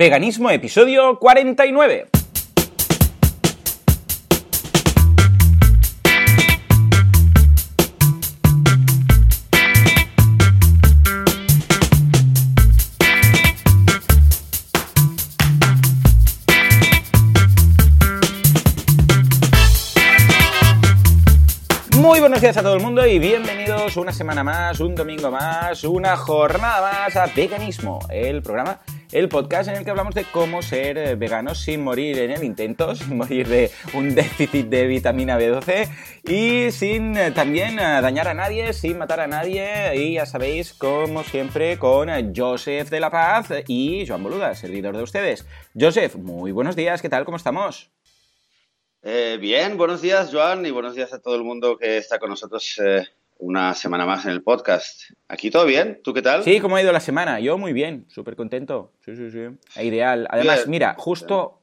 [0.00, 2.08] Veganismo, episodio 49.
[21.96, 25.84] Muy buenos días a todo el mundo y bienvenidos una semana más, un domingo más,
[25.84, 28.80] una jornada más a Veganismo, el programa,
[29.12, 32.44] el podcast en el que hablamos de cómo ser eh, veganos sin morir en el
[32.44, 35.88] intento, sin morir de un déficit de vitamina B12
[36.24, 40.72] y sin eh, también eh, dañar a nadie, sin matar a nadie y ya sabéis,
[40.74, 45.46] como siempre, con Joseph de la Paz y Joan Boluda, servidor de ustedes.
[45.78, 47.24] Joseph, muy buenos días, ¿qué tal?
[47.24, 47.90] ¿Cómo estamos?
[49.02, 52.30] Eh, bien, buenos días, Joan, y buenos días a todo el mundo que está con
[52.30, 52.78] nosotros
[53.40, 55.10] una semana más en el podcast.
[55.28, 56.00] ¿Aquí todo bien?
[56.04, 56.44] ¿Tú qué tal?
[56.44, 57.40] Sí, ¿cómo ha ido la semana?
[57.40, 58.92] Yo muy bien, súper contento.
[59.04, 59.80] Sí, sí, sí.
[59.82, 60.26] Ideal.
[60.30, 60.70] Además, Bien.
[60.70, 61.56] mira, justo,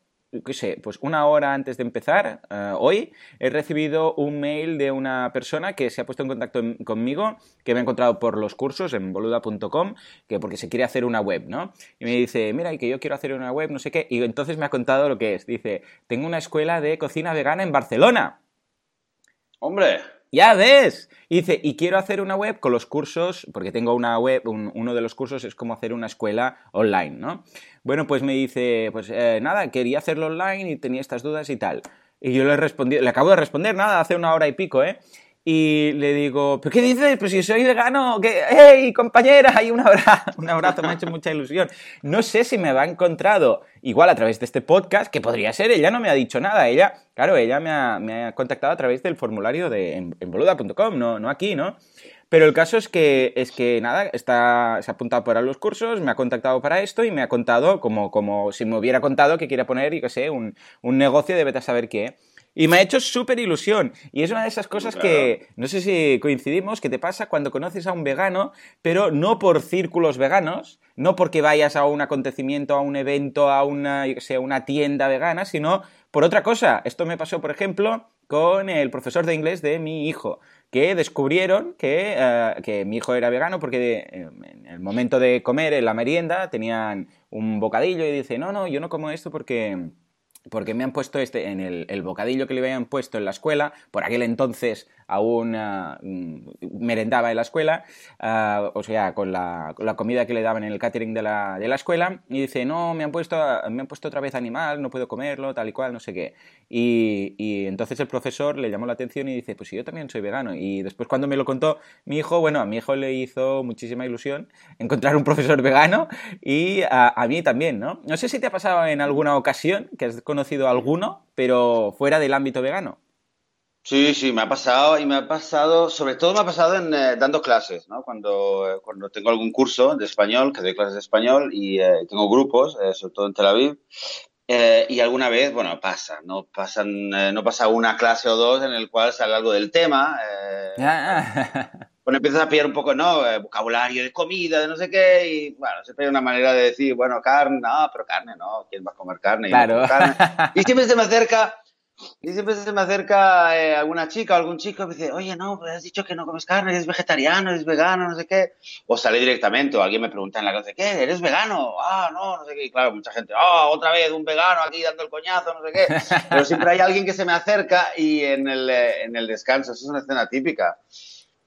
[0.45, 4.91] qué sé, pues una hora antes de empezar, eh, hoy, he recibido un mail de
[4.91, 8.37] una persona que se ha puesto en contacto en- conmigo, que me ha encontrado por
[8.37, 9.93] los cursos en boluda.com,
[10.27, 11.73] que porque se quiere hacer una web, ¿no?
[11.99, 14.07] Y me dice, mira, y que yo quiero hacer una web, no sé qué.
[14.09, 15.45] Y entonces me ha contado lo que es.
[15.45, 18.39] Dice, tengo una escuela de cocina vegana en Barcelona.
[19.59, 19.99] Hombre,
[20.31, 21.09] Ya ves.
[21.29, 24.71] Y dice, y quiero hacer una web con los cursos, porque tengo una web, un-
[24.75, 27.43] uno de los cursos es como hacer una escuela online, ¿no?
[27.83, 31.57] Bueno, pues me dice, pues eh, nada, quería hacerlo online y tenía estas dudas y
[31.57, 31.81] tal.
[32.19, 34.83] Y yo le he respondido, le acabo de responder, nada, hace una hora y pico,
[34.83, 34.99] ¿eh?
[35.49, 37.17] Y le digo, ¿pero qué dices?
[37.17, 39.53] Pues si soy vegano, ¡hey, compañera!
[39.55, 41.69] Hay un abrazo, un abrazo, me ha hecho mucha ilusión.
[42.01, 45.71] No sé si me va encontrado igual a través de este podcast, que podría ser,
[45.71, 49.15] ella no me ha dicho nada, ella, claro, ella me ha, contactado a través del
[49.15, 51.77] formulario de en, boluda.com, no, aquí, ¿no?
[52.27, 56.01] Pero el caso es que, es que nada, está, se ha apuntado para los cursos,
[56.01, 59.37] me ha contactado para esto y me ha contado como, como si me hubiera contado
[59.37, 62.17] que quiere poner, y qué sé, un, un negocio de saber qué.
[62.59, 63.93] Y me ha hecho súper ilusión.
[64.11, 67.51] Y es una de esas cosas que, no sé si coincidimos, que te pasa cuando
[67.51, 68.51] conoces a un vegano,
[68.81, 73.63] pero no por círculos veganos, no porque vayas a un acontecimiento, a un evento, a
[73.63, 76.81] una, yo qué sé, una tienda vegana, sino por otra cosa.
[76.83, 80.39] Esto me pasó, por ejemplo, con el profesor de inglés de mi hijo,
[80.71, 85.43] que descubrieron que, eh, que mi hijo era vegano porque eh, en el momento de
[85.43, 89.29] comer, en la merienda, tenían un bocadillo y dice, no, no, yo no como esto
[89.29, 89.91] porque
[90.49, 93.31] porque me han puesto este en el, el bocadillo que le habían puesto en la
[93.31, 97.85] escuela, por aquel entonces aún mm, merendaba en la escuela,
[98.19, 101.67] ah, o sea, con la, comida que le daban en el catering de la, de
[101.67, 103.37] la escuela, y dice, no, me han, puesto,
[103.69, 106.33] me han puesto otra vez animal, no puedo comerlo, tal y cual, no sé qué.
[106.69, 110.21] Y, y entonces el profesor le llamó la atención y dice, pues yo también soy
[110.21, 110.53] vegano.
[110.53, 114.05] Y después cuando me lo contó mi hijo, bueno, a mi hijo le hizo muchísima
[114.05, 116.07] ilusión encontrar un profesor vegano
[116.41, 118.01] y a, a mí también, ¿no?
[118.05, 121.93] No sé si te ha pasado en alguna ocasión que has conocido a alguno, pero
[121.97, 122.97] fuera del ámbito vegano.
[123.87, 126.93] Sí, sí, me ha pasado y me ha pasado, sobre todo me ha pasado en
[126.93, 128.03] eh, dando clases, ¿no?
[128.03, 132.05] Cuando, eh, cuando tengo algún curso de español, que doy clases de español y eh,
[132.09, 133.77] tengo grupos, sobre todo en Tel Aviv,
[134.89, 138.89] y alguna vez, bueno, pasa, no pasan, no pasa una clase o dos en el
[138.89, 140.19] cual sale algo del tema.
[140.29, 141.71] eh, Ah,
[142.07, 143.21] Bueno, empiezas a pillar un poco, ¿no?
[143.41, 146.93] Vocabulario de comida, de no sé qué, y bueno, siempre hay una manera de decir,
[146.93, 149.49] bueno, carne, no, pero carne no, ¿quién va a comer carne?
[149.49, 149.73] No Claro.
[149.75, 150.15] como carne.
[150.55, 151.53] Y siempre se me acerca,
[152.21, 155.35] y siempre se me acerca eh, alguna chica o algún chico y me dice, oye,
[155.35, 158.53] no, pues has dicho que no comes carne, eres vegetariano, eres vegano, no sé qué.
[158.85, 161.03] O sale directamente, o alguien me pregunta en la clase, ¿qué?
[161.03, 161.75] ¿Eres vegano?
[161.81, 162.65] Ah, no, no sé qué.
[162.65, 165.73] Y claro, mucha gente, ah, otra vez un vegano aquí dando el coñazo, no sé
[165.73, 165.87] qué.
[166.29, 169.71] Pero siempre hay alguien que se me acerca y en el, eh, en el descanso,
[169.71, 170.79] eso es una escena típica.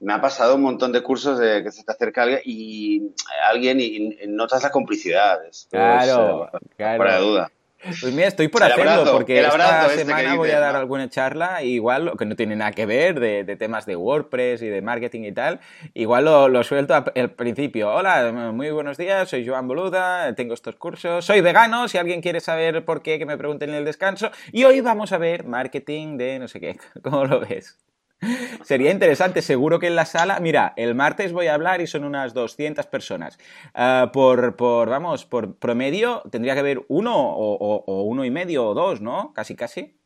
[0.00, 3.12] Me ha pasado un montón de cursos de que se te acerca alguien y eh,
[3.48, 5.44] alguien y, y notas la complicidad.
[5.44, 6.96] Esto es, Claro, eh, claro.
[6.96, 7.52] Fuera de duda.
[7.82, 11.08] Pues mira, estoy por El hacerlo, abrazo, porque esta este semana voy a dar alguna
[11.08, 14.82] charla, igual, que no tiene nada que ver, de, de temas de WordPress y de
[14.82, 15.60] marketing y tal.
[15.94, 17.90] Igual lo, lo suelto al principio.
[17.90, 22.40] Hola, muy buenos días, soy Joan Boluda, tengo estos cursos, soy vegano, si alguien quiere
[22.40, 24.30] saber por qué, que me pregunten en el descanso.
[24.52, 26.76] Y hoy vamos a ver marketing de no sé qué.
[27.02, 27.78] ¿Cómo lo ves?
[28.64, 32.04] Sería interesante, seguro que en la sala, mira, el martes voy a hablar y son
[32.04, 33.38] unas 200 personas.
[33.74, 38.30] Ah, por, por, vamos, por promedio tendría que haber uno o, o- o uno y
[38.30, 39.32] medio o dos, ¿no?
[39.34, 39.96] Casi, casi.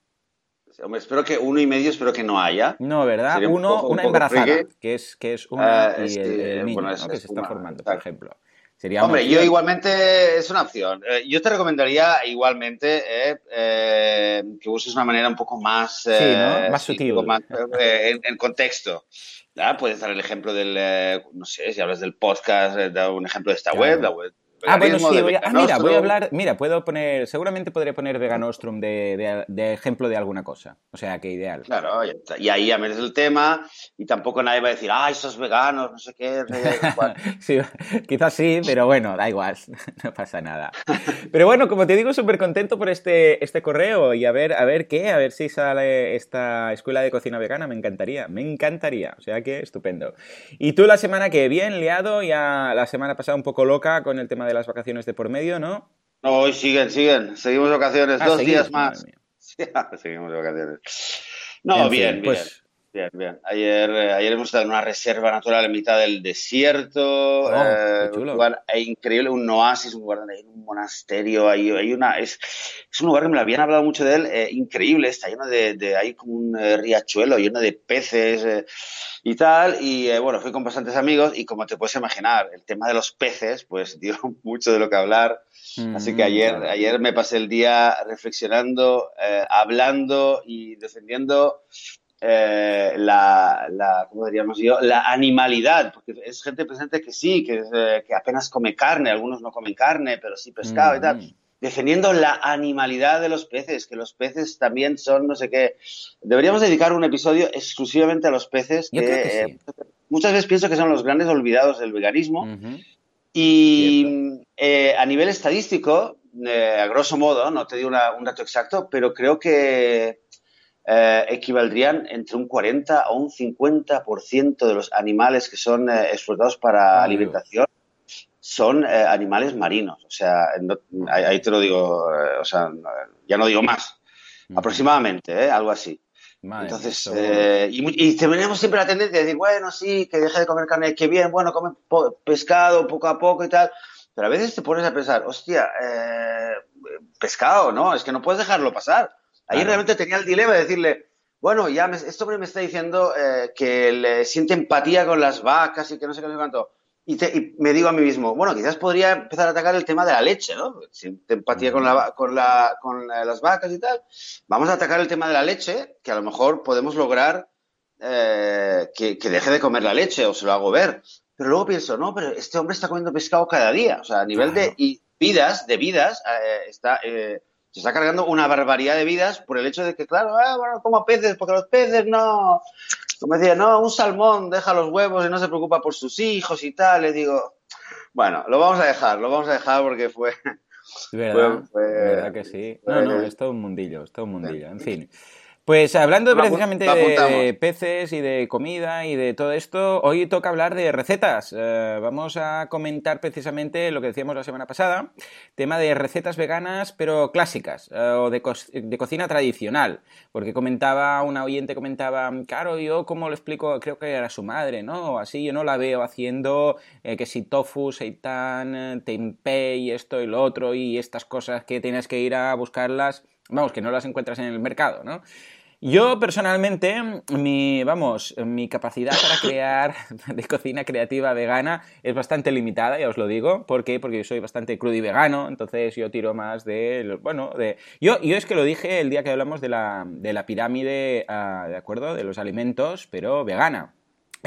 [0.82, 2.75] Hombre, espero que uno y medio, espero que no haya.
[2.81, 3.34] No, ¿verdad?
[3.34, 6.40] Sería un Uno, poco- una embarazada, que es, que es una Ah, y sí, el,
[6.40, 6.94] el niño, bueno, ¿no?
[6.94, 8.37] es- que se está formando, por ejemplo.
[8.85, 11.03] Sería Hombre, yo igualmente es una opción.
[11.09, 16.11] Eh, yo te recomendaría igualmente eh, eh, que uses una manera un poco más, Sí,
[16.11, 16.15] ¿no?
[16.67, 17.13] eh, Más sutil.
[17.13, 17.41] un poco más,
[17.81, 19.07] eh, en, en contexto.
[19.55, 19.75] ¿ya?
[19.79, 23.53] Puedes dar el ejemplo del, eh, no sé, si hablas del podcast, da un ejemplo
[23.53, 23.87] de esta Claro.
[23.87, 24.35] web, la web
[24.66, 27.93] Ah, bueno, sí, voy a, ah, mira, voy a hablar, mira, puedo poner, seguramente podré
[27.93, 31.62] poner Veganostrum de, de, ejemplo de alguna cosa, o sea, que ideal.
[31.62, 32.00] Claro,
[32.38, 35.93] y ahí ya metes el tema y tampoco nadie va a decir, ay, esos veganos,
[35.93, 36.44] no sé qué.
[37.40, 37.58] sí,
[38.08, 39.56] quizás sí, pero bueno, da igual,
[40.05, 40.72] no pasa nada.
[41.31, 44.64] Pero bueno, como te digo, súper contento por este, este correo y a ver, a
[44.64, 49.14] ver qué, a ver si sale esta escuela de cocina vegana, me encantaría, me encantaría,
[49.19, 50.14] o sea que estupendo.
[50.58, 54.19] Y tú la semana que bien liado, ya la semana pasada un poco loca con
[54.19, 55.91] el tema de las vacaciones de por medio, ¿no?
[56.23, 57.37] No, hoy siguen, siguen.
[57.37, 59.05] Seguimos vacaciones, ah, dos días más.
[60.01, 60.81] seguimos vacaciones.
[61.62, 62.63] No, bien, pues...
[62.94, 63.11] bien.
[63.12, 67.43] Bien, Ayer, eh, ayer hemos estado en una reserva natural en mitad del desierto.
[67.43, 71.50] Oh, eh, un lugar increíble, un oasis, un lugar donde hay un monasterio.
[71.50, 72.38] Hay, hay una, es,
[72.91, 75.08] es, un lugar que me lo habían hablado mucho de él, eh, increíble.
[75.08, 78.64] Está lleno de, de, hay como un riachuelo lleno de peces
[79.25, 79.79] y tal.
[79.81, 82.94] Y eh, bueno, fui con bastantes amigos y como te puedes imaginar, el tema de
[82.94, 85.43] los peces, pues dio mucho de lo que hablar.
[85.94, 91.62] Así que mm, ayer, ayer me pasé el día reflexionando, eh, hablando y defendiendo
[92.20, 94.81] eh, la, la, ¿cómo diríamos yo?
[94.81, 97.62] La animalidad, porque es gente presente que sí, que,
[98.06, 101.34] que apenas come carne, algunos no comen carne, pero sí pescado y tal mm
[101.64, 105.76] defendiendo la animalidad de los peces, que los peces también son no sé qué.
[106.20, 109.58] Deberíamos dedicar un episodio exclusivamente a los peces, que, eh,
[110.11, 112.46] muchas veces pienso que son los grandes olvidados del veganismo.
[113.32, 118.88] Y eh, a nivel estadístico, eh, a grosso modo, no te digo un dato exacto,
[118.90, 120.20] pero creo que
[120.87, 127.67] equivaldrían entre un 40 o un 50% de los animales que son explotados para alimentación
[128.47, 130.05] son eh, animales marinos.
[130.05, 130.49] O sea,
[131.09, 132.71] ahí, te lo digo, eh, o sea,
[133.27, 133.99] ya no digo más.
[134.55, 135.51] Aproximadamente, ¿eh?
[135.51, 135.99] algo así.
[136.43, 137.07] Entonces,
[137.71, 140.95] y, y, tenemos siempre la tendencia de decir, bueno, sí, que deje de comer carne,
[140.95, 141.71] que bien, bueno, come
[142.23, 143.71] pescado poco a poco y tal.
[144.15, 145.71] Pero a veces te pones a pensar, hostia,
[147.19, 147.95] pescado, ¿no?
[147.95, 149.17] Es que no puedes dejarlo pasar.
[149.46, 151.06] Ahí realmente tenía el dilema de decirle,
[151.41, 153.12] bueno, ya me, este hombre me está diciendo
[153.55, 156.70] que le siente empatía con las vacas y que no sé qué, no sé cuánto
[157.06, 160.12] y, me digo a mí mismo, bueno, quizás podría empezar a atacar el tema de
[160.12, 160.81] la leche, ¿no?
[160.91, 164.02] Si te empatía con, la, con, la, con las vacas y tal,
[164.46, 167.49] vamos a atacar el tema de la leche, que a lo mejor podemos lograr
[168.00, 171.02] eh, que, deje de comer la leche o se lo hago ver.
[171.37, 173.99] Pero luego pienso, no, pero este hombre está comiendo pescado cada día.
[174.00, 174.75] O sea, a nivel de
[175.20, 177.43] vidas, de vidas, eh, está, eh,
[177.75, 180.81] se está cargando una barbaridad de vidas por el hecho de que, claro, ah, bueno,
[180.81, 182.62] como peces, porque los peces no,
[183.19, 186.62] como decía, no, un salmón deja los huevos y no se preocupa por sus hijos
[186.62, 187.03] y tal.
[187.03, 187.56] Le digo,
[188.12, 190.35] bueno, lo vamos a dejar, lo vamos a dejar porque fue.
[191.11, 191.65] ¿Verdad?
[191.75, 192.81] ¿Verdad que sí?
[192.87, 194.69] No, no, es todo un mundillo, es todo un mundillo.
[194.69, 195.11] En fin.
[195.64, 200.75] Pues hablando precisamente de peces y de comida y de todo esto, hoy toca hablar
[200.75, 201.55] de recetas.
[201.56, 205.14] Eh, vamos a comentar precisamente lo que decíamos la semana pasada,
[205.55, 208.43] tema de recetas veganas pero clásicas eh, o de,
[208.99, 210.00] cocina tradicional,
[210.32, 214.82] porque comentaba, una oyente comentaba, claro, yo cómo lo explico, creo que era su madre,
[214.82, 215.14] ¿no?
[215.14, 220.20] O así, yo no la veo haciendo eh, que si tofu, seitan, tempeh y esto
[220.20, 223.91] y lo otro y estas cosas que tienes que ir a buscarlas, vamos, que no
[223.91, 225.23] las encuentras en el mercado, ¿no?
[225.87, 226.96] Yo personalmente,
[227.31, 229.94] mi, vamos, mi capacidad para crear
[230.35, 233.67] de cocina creativa vegana es bastante limitada, ya os lo digo.
[233.67, 234.00] ¿Por qué?
[234.00, 237.76] Porque yo soy bastante crudo y vegano, entonces yo tiro más de, bueno, de...
[238.00, 241.26] Yo, yo es que lo dije el día que hablamos de la, de la pirámide,
[241.28, 242.14] ah, ¿de acuerdo?
[242.14, 243.92] De los alimentos, pero vegana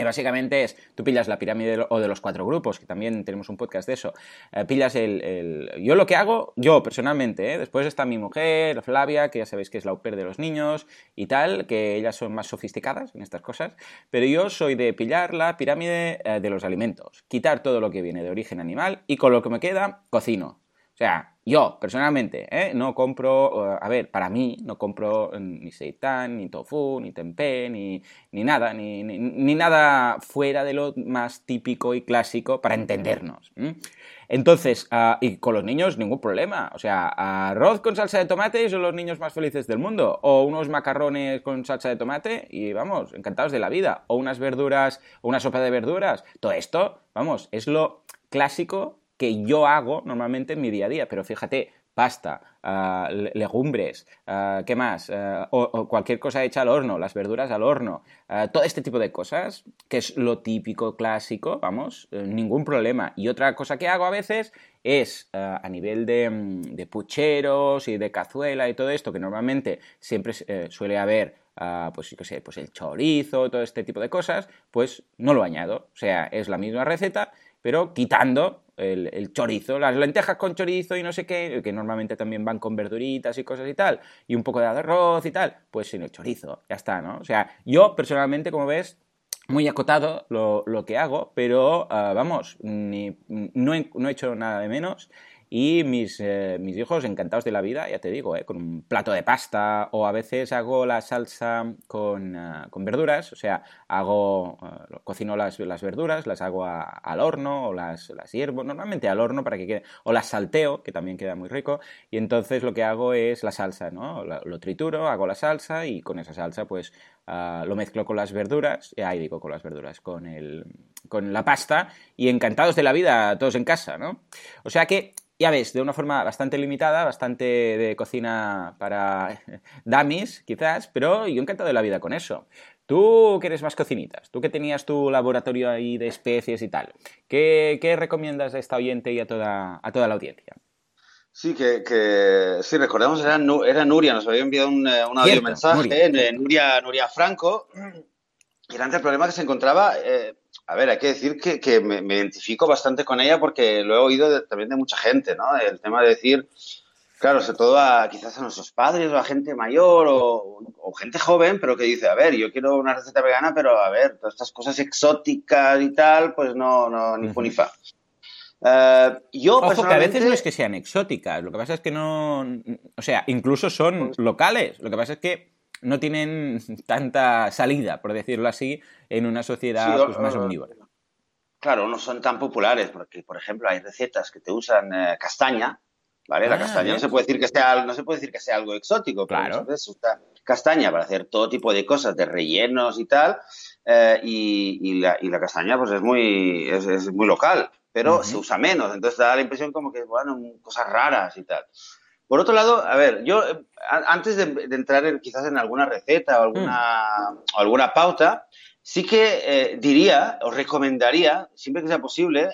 [0.04, 3.58] básicamente es, tú pillas la pirámide o de los cuatro grupos, que también tenemos un
[3.58, 4.14] podcast de eso,
[4.52, 7.58] eh, pillas el, Yo lo que hago, yo personalmente, ¿eh?
[7.58, 10.88] después está mi mujer, Flavia, que ya sabéis que es la au de los niños
[11.16, 13.76] y tal, que ellas son más sofisticadas en estas cosas,
[14.10, 18.02] pero yo soy de pillar la pirámide eh, de los alimentos, quitar todo lo que
[18.02, 20.67] viene de origen animal y con lo que me queda, cocino.
[20.98, 22.72] O sea, yo, personalmente, ¿eh?
[22.74, 28.02] no compro, a ver, para mí, no compro ni seitan, ni tofu, ni tempeh, ni,
[28.32, 33.54] ni nada, ni, ni, nada fuera de lo más típico y clásico para entendernos.
[34.28, 36.72] Entonces, ah, y con los niños, ningún problema.
[36.74, 40.20] O sea, arroz con salsa de tomate son los niños más felices del mundo.
[40.24, 44.04] O unos macarrones con salsa de tomate y vamos, encantados de la vida.
[44.08, 46.26] O unas verduras, o una sopa de verduras.
[46.40, 51.08] Todo esto, vamos, es lo clásico que yo hago normalmente en mi día a día.
[51.10, 55.10] Pero fíjate, pasta, ah, legumbres, ah, ¿qué más?
[55.10, 58.04] Ah, o, cualquier cosa hecha al horno, las verduras al horno,
[58.54, 63.14] todo este tipo de cosas, que es lo típico, clásico, vamos, eh, ningún problema.
[63.16, 67.98] Y otra cosa que hago a veces es a nivel de, mm, de, pucheros y
[67.98, 71.48] de cazuela y todo esto, que normalmente siempre eh, suele haber
[71.96, 75.90] pues, qué sé, pues el chorizo, todo este tipo de cosas, pues no lo añado.
[75.94, 77.32] O sea, es la misma receta,
[77.68, 82.46] pero quitando el, chorizo, las lentejas con chorizo y no sé qué, que normalmente también
[82.46, 85.90] van con verduritas y cosas y tal, y un poco de arroz y tal, pues
[85.90, 87.18] sin el chorizo, ya está, ¿no?
[87.18, 88.98] O sea, yo personalmente, como ves,
[89.50, 94.70] muy acotado lo, que hago, pero ah, vamos, ni, no, no he hecho nada de
[94.70, 95.10] menos
[95.50, 98.82] y mis, eh, mis hijos encantados de la vida, ya te digo, eh, con un
[98.82, 103.64] plato de pasta o a veces hago la salsa con, eh, con verduras, o sea,
[103.88, 104.58] hago,
[105.04, 109.44] cocino las, las, verduras, las hago al horno o las, las hiervo, normalmente al horno
[109.44, 111.80] para que quede, o las salteo, que también queda muy rico,
[112.12, 114.24] y entonces lo que hago es la salsa, ¿no?
[114.26, 116.92] Lo, trituro, hago la salsa y con esa salsa pues
[117.28, 120.66] ah, lo mezclo con las verduras, ahí digo con las verduras, con, el,
[121.08, 124.22] con la pasta y encantados de la vida todos en casa, ¿no?
[124.64, 129.42] O sea que ya ves, de una forma bastante limitada, bastante de cocina para
[129.86, 132.48] dummies, quizás, pero yo encantado de la vida con eso.
[132.86, 136.94] Tú que eres más cocinitas, tú que tenías tu laboratorio ahí de especies y tal,
[137.28, 140.56] ¿qué, recomiendas a esta oyente y a toda, a toda la audiencia?
[141.32, 145.42] Sí, que, que sí, recordemos, era, era Nuria, nos había enviado un, eh, un audio
[145.42, 146.82] mensaje, Nuria.
[146.82, 147.68] Nuria, Franco,
[148.70, 150.36] y era el problema que se encontraba, eh,
[150.68, 154.44] a ver, hay que decir que, me, identifico bastante con ella porque lo he oído
[154.44, 155.56] también de mucha gente, ¿no?
[155.58, 156.50] El tema de decir,
[157.20, 161.60] claro, sobre todo a, quizás a nuestros padres o a gente mayor o, gente joven,
[161.62, 164.52] pero que dice, a ver, yo quiero una receta vegana, pero a ver, todas estas
[164.52, 167.34] cosas exóticas y tal, pues no, no ni uh
[169.32, 171.92] yo Ojo, que a veces no es que sean exóticas, lo que pasa es que
[171.92, 172.42] no.
[172.96, 174.80] O sea, incluso son pues locales.
[174.80, 180.06] Lo que pasa es que no tienen tanta salida, por decirlo así, en una sociedad
[180.06, 180.76] pues, más omnívora.
[181.60, 185.80] Claro, no son tan populares, porque, por ejemplo, hay recetas que te usan eh, castaña,
[186.28, 186.48] ¿vale?
[186.48, 188.58] la ah, castaña no se puede decir que sea, no se puede decir que sea
[188.58, 189.64] algo exótico, claro.
[189.66, 193.38] pero se usa castaña para hacer todo tipo de cosas, de rellenos y tal,
[193.86, 199.18] eh, y, la, castaña pues es muy, es, muy local, pero se usa menos, entonces
[199.18, 201.66] da la impresión como que, bueno, cosas raras y tal.
[202.28, 203.66] Por otro lado, a ver, yo eh,
[204.08, 207.38] antes de, entrar quizás en alguna receta o alguna, hmm.
[207.58, 208.48] alguna pauta,
[208.82, 212.50] sí que eh, diría o recomendaría, siempre que sea posible,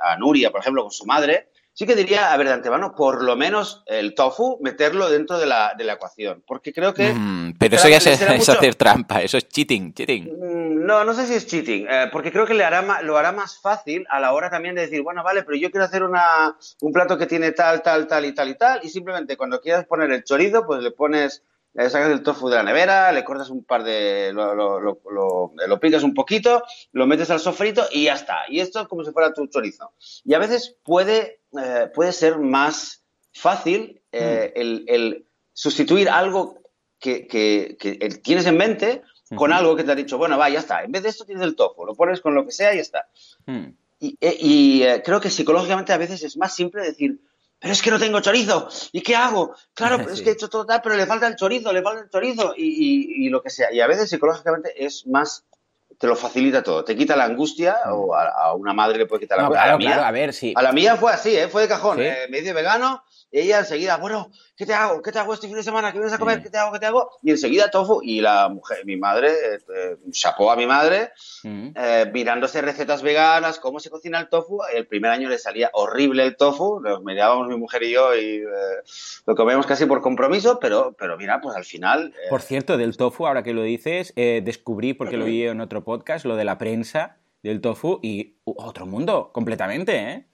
[0.00, 3.22] a, Nuria, por ejemplo, con su madre, sí que diría, a ver, de antemano, por
[3.22, 6.42] lo menos el tofu, meterlo dentro de la, de la ecuación.
[6.44, 7.12] Porque creo que.
[7.12, 10.28] Mm, pero eso ya es, hacer trampa, eso es cheating, cheating.
[10.88, 13.60] No, no sé si es cheating, eh, porque creo que le hará, lo hará más
[13.60, 16.92] fácil a la hora también de decir, bueno, vale, pero yo quiero hacer una, un
[16.94, 20.10] plato que tiene tal, tal, tal y tal y tal, y simplemente cuando quieras poner
[20.10, 23.64] el chorizo, pues le pones le sacas el tofu de la nevera, le cortas un
[23.64, 24.32] par de.
[24.32, 28.44] Lo, lo, lo, lo, picas un poquito, lo metes al sofrito y ya está.
[28.48, 29.92] Y esto es como si fuera tu chorizo.
[30.24, 33.04] Y a veces puede, eh, puede ser más
[33.34, 34.58] fácil eh, mm.
[34.58, 36.62] el, el, sustituir algo
[36.98, 39.02] que, que, que, tienes en mente
[39.34, 40.82] con algo que te ha dicho, bueno, va, ya está.
[40.82, 42.82] En vez de esto tienes el tofu, lo pones con lo que sea y ya
[42.82, 43.08] está.
[43.46, 43.66] Mm.
[44.00, 47.20] Y, eh, y creo que psicológicamente a veces es más simple decir,
[47.58, 48.68] pero es que no tengo chorizo.
[48.92, 49.54] ¿Y qué hago?
[49.74, 52.10] Claro, es que he hecho todo tal, pero le falta el chorizo, le falta el
[52.10, 53.72] chorizo y, y, lo que sea.
[53.72, 55.44] Y a veces psicológicamente es más,
[55.98, 56.84] te lo facilita todo.
[56.84, 57.92] Te quita la angustia mm.
[57.92, 59.64] o a, una madre le puede quitar la angustia.
[59.64, 60.54] a, la mía, a ver, sí.
[60.56, 61.48] A la mía fue así, ¿eh?
[61.48, 62.00] fue de cajón.
[62.00, 65.02] Eh, medio vegano, ella enseguida, bueno, ¿qué te hago?
[65.02, 65.92] ¿Qué te hago este fin de semana?
[65.92, 66.42] ¿Qué vienes a comer?
[66.42, 66.72] ¿Qué te hago?
[66.72, 67.10] ¿Qué te hago?
[67.22, 68.00] Y enseguida tofu.
[68.02, 71.12] Y la mujer, mi madre, eh, chapó a mi madre,
[71.44, 74.60] eh, mirándose recetas veganas, cómo se cocina el tofu.
[74.74, 78.36] El primer año le salía horrible el tofu, nos mirábamos mi mujer y yo y
[78.36, 78.46] eh,
[79.26, 82.14] lo comíamos casi por compromiso, pero, pero mira, pues al final...
[82.30, 86.26] por cierto, del tofu, ahora que lo dices, descubrí, porque lo vi en otro podcast,
[86.26, 90.26] lo de la prensa del tofu y otro mundo, completamente, ¿eh?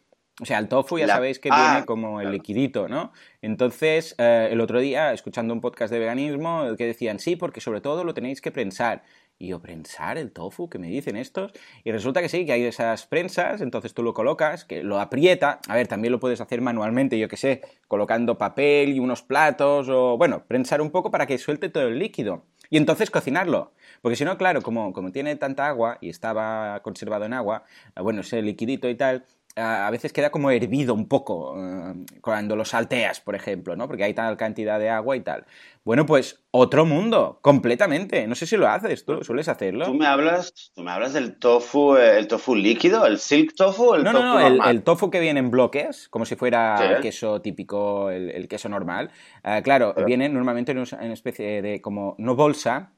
[0.42, 3.12] O sea, el tofu ya sabéis que viene ah, como el liquidito, ¿no?
[3.40, 7.80] Entonces, eh, el otro día, escuchando un podcast de veganismo, que decían, sí, porque sobre
[7.80, 9.04] todo lo tenéis que prensar.
[9.38, 10.68] Y yo, ¿prensar el tofu?
[10.68, 11.52] ¿Qué me dicen estos?
[11.84, 15.60] Y resulta que sí, que hay esas prensas, entonces tú lo colocas, que lo aprieta.
[15.68, 19.88] A ver, también lo puedes hacer manualmente, yo qué sé, colocando papel y unos platos,
[19.88, 22.44] o bueno, prensar un poco para que suelte todo el líquido.
[22.70, 23.72] Y entonces cocinarlo.
[24.02, 27.64] Porque si no, claro, como, como tiene tanta agua y estaba conservado en agua,
[27.96, 29.24] bueno, ese liquidito y tal,
[29.56, 33.86] a veces queda como hervido un poco eh, cuando lo salteas, por ejemplo, ¿no?
[33.86, 35.44] Porque hay tal cantidad de agua y tal.
[35.84, 38.26] Bueno, pues otro mundo, completamente.
[38.26, 39.84] No sé si lo haces, ¿tú sueles hacerlo?
[39.84, 43.94] Tú me hablas, tú me hablas del tofu, eh, el tofu líquido, el silk tofu,
[43.94, 47.00] el no, tofu no, no, el, tofu que viene en bloques, como si fuera el
[47.00, 49.10] queso típico, el, queso normal.
[49.44, 52.90] Eh, claro, viene normalmente en una especie de como no bolsa,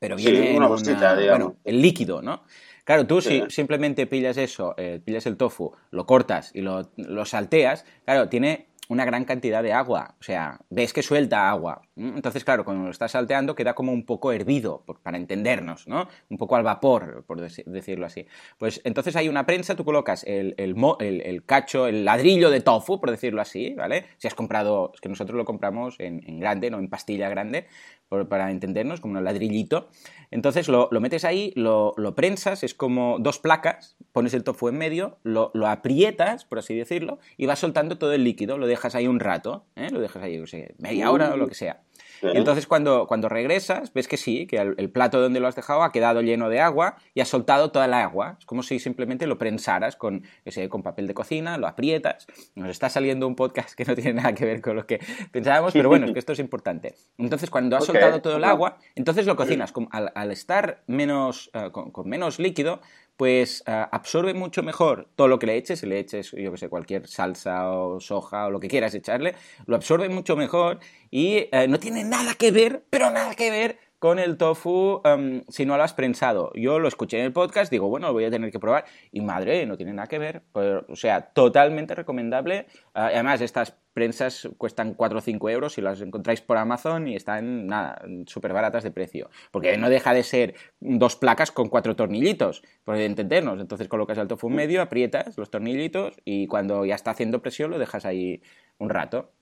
[0.00, 2.44] pero viene en una, bueno, el líquido, ¿no?
[2.88, 6.88] Claro, tú si simplemente pillas eso, eh, pillas el tofu, lo cortas y lo,
[7.26, 10.16] salteas, claro, tiene una gran cantidad de agua.
[10.18, 11.82] O sea, ves que suelta agua.
[11.96, 16.08] Entonces, claro, cuando lo estás salteando queda como un poco hervido, para entendernos, ¿no?
[16.30, 18.26] Un poco al vapor, por decirlo así.
[18.56, 23.10] Pues entonces hay una prensa, tú colocas el, el, cacho, el ladrillo de tofu, por
[23.10, 24.06] decirlo así, ¿vale?
[24.16, 27.66] Si has comprado, es que nosotros lo compramos en, grande, no en pastilla grande,
[28.08, 29.88] para entendernos, como un ladrillito.
[30.30, 35.18] Entonces lo, metes ahí, lo, prensas, es como dos placas, pones el tofu en medio,
[35.24, 39.20] lo, aprietas, por así decirlo, y vas soltando todo el líquido, lo dejas ahí un
[39.20, 39.88] rato, ¿eh?
[39.90, 40.42] lo dejas ahí,
[40.78, 41.82] media hora o lo que sea.
[42.22, 45.82] Y entonces cuando, cuando regresas, ves que sí, que el, plato donde lo has dejado
[45.82, 48.36] ha quedado lleno de agua y has soltado toda el agua.
[48.38, 50.24] Es como si simplemente lo prensaras con,
[50.68, 52.26] con papel de cocina, lo aprietas.
[52.54, 55.72] Nos está saliendo un podcast que no tiene nada que ver con lo que pensábamos,
[55.72, 56.94] pero bueno, es que esto es importante.
[57.18, 59.72] Entonces cuando has soltado todo el agua, entonces lo cocinas.
[59.90, 62.80] Al, estar menos, eh, con menos líquido,
[63.18, 66.56] pues eh, absorbe mucho mejor todo lo que le eches, si le eches, yo que
[66.56, 69.34] sé, cualquier salsa o soja o lo que quieras echarle,
[69.66, 70.78] lo absorbe mucho mejor
[71.10, 75.42] y eh, no tiene nada que ver, pero nada que ver con el tofu em,
[75.48, 76.52] si no lo has prensado.
[76.54, 79.20] Yo lo escuché en el podcast, digo, bueno, lo voy a tener que probar y
[79.20, 80.42] madre, no tiene nada que ver.
[80.52, 82.66] o sea, totalmente recomendable.
[82.94, 87.16] Ah, además, estas prensas cuestan 4 o 5 euros si las encontráis por Amazon y
[87.16, 89.30] están, nada, súper baratas de precio.
[89.50, 93.60] Porque no deja de ser dos placas con cuatro tornillitos, por entendernos.
[93.60, 97.72] Entonces colocas el tofu en medio, aprietas los tornillitos y cuando ya está haciendo presión
[97.72, 98.42] lo dejas ahí
[98.78, 99.32] un rato.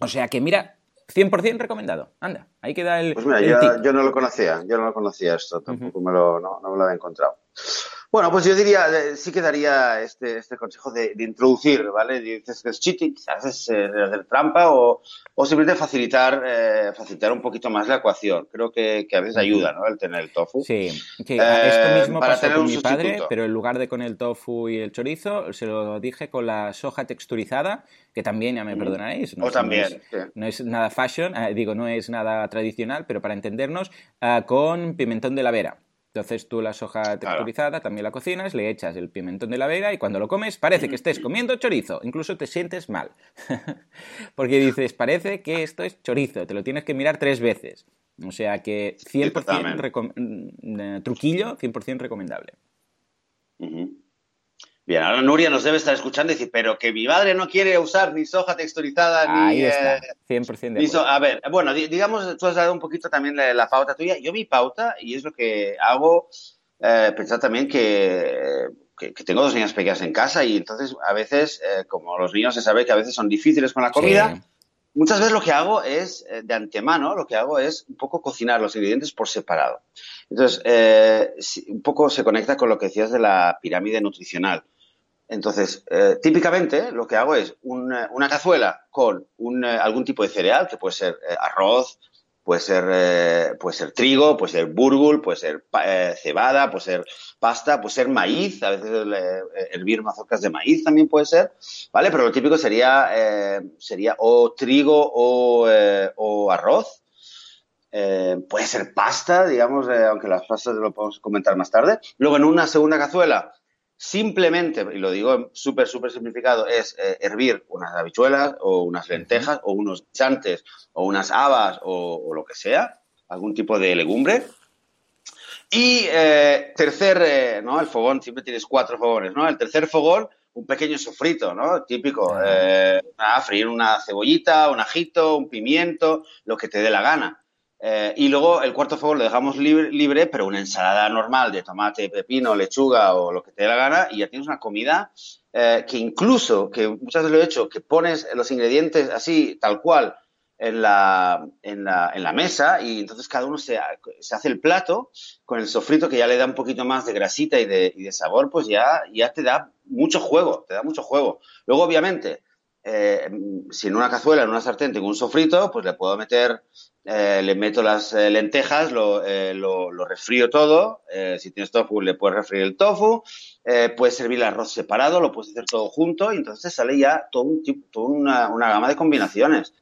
[0.00, 0.79] O sea que mira,
[1.14, 2.12] 100% recomendado.
[2.20, 3.14] Anda, ahí queda el.
[3.14, 6.60] Pues mira, yo, no lo conocía, yo no lo conocía esto, tampoco me lo, no,
[6.62, 7.36] no me lo había encontrado.
[8.12, 12.20] Bueno, pues yo diría, eh, sí que daría este, este consejo de, introducir, ¿vale?
[12.20, 15.00] Dices que es cheating, quizás es eh, hacer trampa o,
[15.36, 18.48] o simplemente facilitar, eh, facilitar un poquito más la ecuación.
[18.50, 19.86] Creo que, que, a veces ayuda, ¿no?
[19.86, 20.64] El tener el tofu.
[20.64, 20.88] Sí,
[21.18, 24.90] esto mismo pasó con mi padre, pero en lugar de con el tofu y el
[24.90, 29.50] chorizo, se lo dije con la soja texturizada, que también, ya me perdonaréis, no, o
[29.52, 30.02] también,
[30.34, 33.92] no, es, nada fashion, digo, no es nada tradicional, pero para entendernos,
[34.46, 35.78] con pimentón de la vera.
[36.12, 39.92] Entonces tú la soja texturizada también la cocinas, le echas el pimentón de la vega
[39.92, 43.12] y cuando lo comes parece que estés comiendo chorizo, incluso te sientes mal.
[44.34, 47.86] Porque dices, parece que esto es chorizo, te lo tienes que mirar tres veces.
[48.26, 52.54] O sea que 100% mm, eh, truquillo, 100% recomendable.
[54.86, 57.78] Bien, ahora Nuria nos debe estar escuchando y decir, pero que mi madre no quiere
[57.78, 59.50] usar ni soja texturizada ni...
[59.50, 63.68] Ahí está, 100% de A ver, bueno, digamos, tú has dado un poquito también la,
[63.68, 64.18] pauta tuya.
[64.18, 66.28] Yo mi pauta, y es lo que hago,
[66.80, 71.60] eh, pensar también que, que, tengo dos niñas pequeñas en casa y entonces a veces,
[71.62, 74.42] eh, como los niños se sabe que a veces son difíciles con la comida,
[74.94, 78.20] muchas veces lo que hago es, eh, de antemano, lo que hago es un poco
[78.22, 79.80] cocinar los ingredientes por separado.
[80.28, 81.34] Entonces, eh,
[81.68, 84.64] un poco se conecta con lo que decías de la pirámide nutricional.
[85.30, 90.28] Entonces, eh, típicamente lo que hago es una, cazuela con un, eh, algún tipo de
[90.28, 92.00] cereal, que puede ser eh, arroz,
[92.42, 95.64] puede ser, puede ser trigo, puede ser burgul, puede ser
[96.22, 97.04] cebada, puede ser
[97.38, 98.90] pasta, puede ser maíz, a veces
[99.72, 101.52] hervir mazorcas de maíz también puede ser,
[101.92, 102.10] ¿vale?
[102.10, 105.68] Pero lo típico sería, sería o trigo o,
[106.16, 107.02] o arroz.
[107.90, 112.00] puede ser pasta, digamos, aunque las pastas lo podemos comentar más tarde.
[112.18, 113.52] Luego en una segunda cazuela
[114.02, 119.60] Simplemente, y lo digo súper, súper simplificado, es eh, hervir unas habichuelas o unas lentejas
[119.62, 124.46] o unos chantes o unas habas o, lo que sea, algún tipo de legumbre.
[125.70, 127.78] Y eh, tercer, eh, ¿no?
[127.78, 129.46] El fogón, siempre tienes cuatro fogones, ¿no?
[129.46, 131.82] El tercer fogón, un pequeño sofrito, ¿no?
[131.82, 133.02] Típico, eh,
[133.44, 137.44] freír una cebollita, un ajito, un pimiento, lo que te dé la gana.
[137.82, 142.10] Eh, y luego el cuarto fuego lo dejamos libre, pero una ensalada normal de tomate,
[142.10, 145.12] pepino, lechuga o lo que te dé la gana y ya tienes una comida
[145.52, 149.80] eh, que incluso, que muchas veces lo he hecho, que pones los ingredientes así, tal
[149.80, 150.14] cual,
[150.60, 153.80] en la, en la, en la mesa y entonces cada uno se,
[154.20, 155.10] se, hace el plato
[155.46, 158.02] con el sofrito que ya le da un poquito más de grasita y de, y
[158.02, 161.40] de sabor, pues ya, ya te da mucho juego, te da mucho juego.
[161.64, 162.42] Luego, obviamente,
[162.82, 163.30] eh,
[163.70, 166.62] si en una cazuela, en una sartén tengo un sofrito, pues le puedo meter
[167.04, 171.02] eh, le meto las eh, lentejas, lo, eh, lo, lo, refrío todo.
[171.38, 173.22] si tienes tofu, le puedes refreír el tofu.
[173.96, 177.44] puedes servir el arroz separado, lo puedes hacer todo junto y entonces sale ya todo
[177.44, 179.72] un tipo, toda una, una, gama de combinaciones.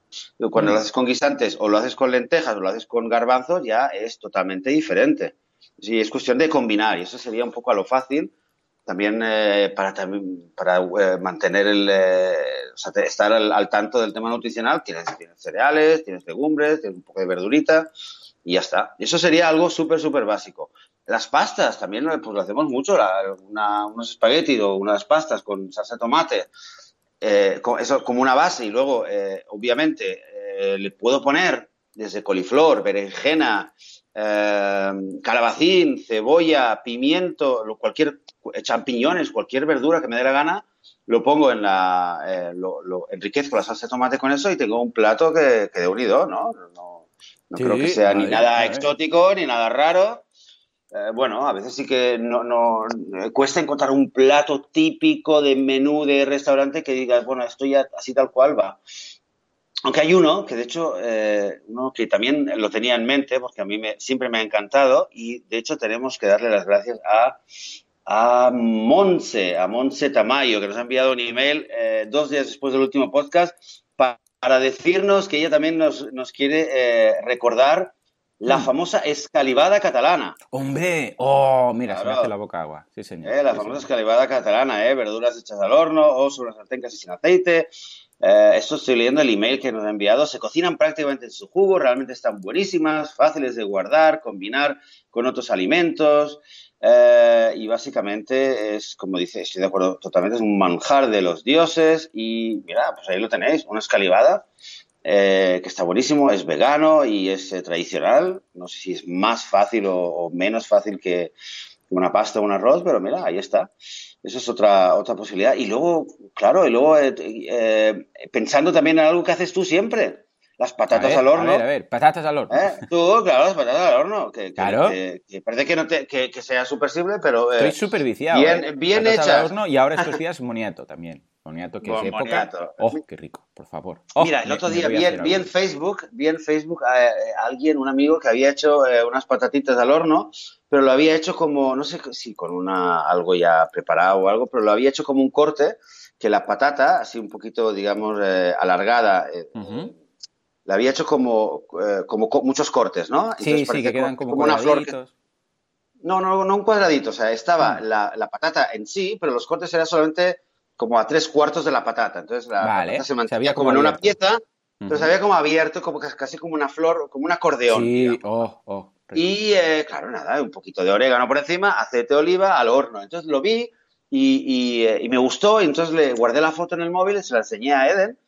[0.51, 0.81] Cuando lo mm.
[0.81, 4.19] haces con guisantes o lo haces con lentejas o lo haces con garbanzos, ya es
[4.19, 5.35] totalmente diferente.
[5.81, 8.33] Sí, es cuestión de combinar y eso sería un poco a lo fácil
[8.89, 9.93] también eh, para,
[10.57, 12.33] para eh, mantener el, eh,
[12.73, 17.03] o sea, estar al, tanto del tema nutricional, tienes, tienes, cereales, tienes legumbres, tienes un
[17.03, 17.93] poco de verdurita
[18.45, 18.95] y ya está.
[18.99, 20.71] Y eso sería algo súper, súper básico.
[21.05, 22.97] Las pastas también pues lo hacemos mucho,
[23.93, 26.47] unos espaguetis o unas pastas con salsa de tomate.
[27.21, 30.23] eh, eso como una base y luego, eh, obviamente,
[30.57, 33.75] eh, le puedo poner desde coliflor, berenjena,
[34.15, 38.21] calabacín, cebolla, pimiento, cualquier
[38.63, 40.65] champiñones, cualquier verdura que me dé la gana,
[41.07, 44.93] lo pongo en la, lo, enriquezco la salsa de tomate con eso y tengo un
[44.93, 46.51] plato que, que de unido, ¿no?
[46.75, 47.09] No,
[47.51, 50.25] no creo que sea ni nada exótico ni nada raro.
[50.91, 52.85] Eh, bueno, a veces sí que no, no,
[53.33, 58.15] cuesta encontrar un plato típico de menú de restaurante que digas, bueno, esto ya así
[58.15, 58.81] tal cual va.
[59.85, 63.61] Aunque hay uno que de hecho, eh, uno que también lo tenía en mente porque
[63.61, 67.01] a mí me, siempre me ha encantado y de hecho tenemos que darle las gracias
[67.05, 67.39] a,
[68.11, 72.73] a Monse, a Monse Tamayo, que nos ha enviado un email eh, dos días después
[72.73, 73.55] del último podcast
[73.97, 77.93] para, decirnos que ella también nos, nos quiere recordar
[78.39, 78.63] la mm.
[78.63, 80.37] famosa escalivada catalana.
[80.51, 82.87] Hombre, oh, mira, se me hace la boca agua.
[82.95, 83.33] Sí, señor.
[83.33, 84.95] Eh, la famosa escalivada catalana, ¿eh?
[84.95, 87.69] Verduras hechas al horno o sobre sartén casi sin aceite.
[88.21, 90.27] Eh, esto estoy leyendo el email que nos ha enviado.
[90.27, 94.79] Se cocinan prácticamente en su jugo, realmente están buenísimas, fáciles de guardar, combinar
[95.11, 96.41] con otros alimentos.
[96.81, 101.45] Eh, y básicamente es, como dice, estoy de acuerdo totalmente, es un manjar de los
[101.45, 102.11] dioses.
[102.13, 104.47] Y mira, pues ahí lo tenéis, una escalivada
[105.05, 108.43] eh, que está buenísimo, es vegano y es eh, tradicional.
[108.55, 111.33] No sé si es más fácil o, menos fácil que
[111.91, 113.73] una pasta o un arroz, pero mira, ahí está.
[114.23, 115.55] Eso es otra, otra posibilidad.
[115.55, 120.28] Y luego, claro, y luego eh, pensando también en algo que haces tú siempre.
[120.59, 121.53] Las patatas al horno.
[121.53, 122.59] A ver, a ver, patatas al horno.
[122.91, 124.33] Tú, claro, las patatas al horno.
[124.33, 124.91] Que, claro.
[124.91, 127.53] Que, parece que, no te, que, sea súper simple, pero.
[127.53, 128.41] Estoy súper viciado.
[128.41, 129.29] Bien, bien hechas.
[129.29, 131.23] Al horno y ahora estos días moniato también.
[131.45, 132.51] Moniato, que es época.
[132.79, 133.49] ¡Oh, qué rico!
[133.55, 134.03] Por favor.
[134.15, 137.11] Oh, Mira, el otro día vi, en Facebook, vi en Facebook a, eh,
[137.43, 140.31] alguien, un amigo, que había hecho eh, unas patatitas al horno,
[140.69, 144.49] pero lo había hecho como, no sé si con una algo ya preparado o algo,
[144.49, 145.79] pero lo había hecho como un corte,
[146.19, 149.29] que la patata, así un poquito, digamos, eh, alargada,
[150.69, 151.63] la había hecho como,
[152.07, 153.33] como muchos cortes, ¿no?
[153.39, 154.85] sí, sí, que quedan como, una flor.
[156.03, 157.85] No, no, no un cuadradito, o sea, estaba mm.
[157.85, 160.43] la, la patata en sí, pero los cortes eran solamente
[160.77, 162.19] como a tres cuartos de la patata.
[162.19, 164.39] Entonces la patata se mantenía como, en una pieza,
[164.79, 167.83] entonces había como abierto, como casi como una flor, como un acordeón.
[167.83, 168.93] Sí, oh, oh.
[169.15, 173.01] Y eh, claro, nada, un poquito de orégano por encima, aceite de oliva al horno.
[173.01, 173.71] Entonces lo vi
[174.11, 177.23] y, y, eh, y me gustó, y entonces le guardé la foto en el móvil
[177.23, 178.19] se la enseñé a Eden.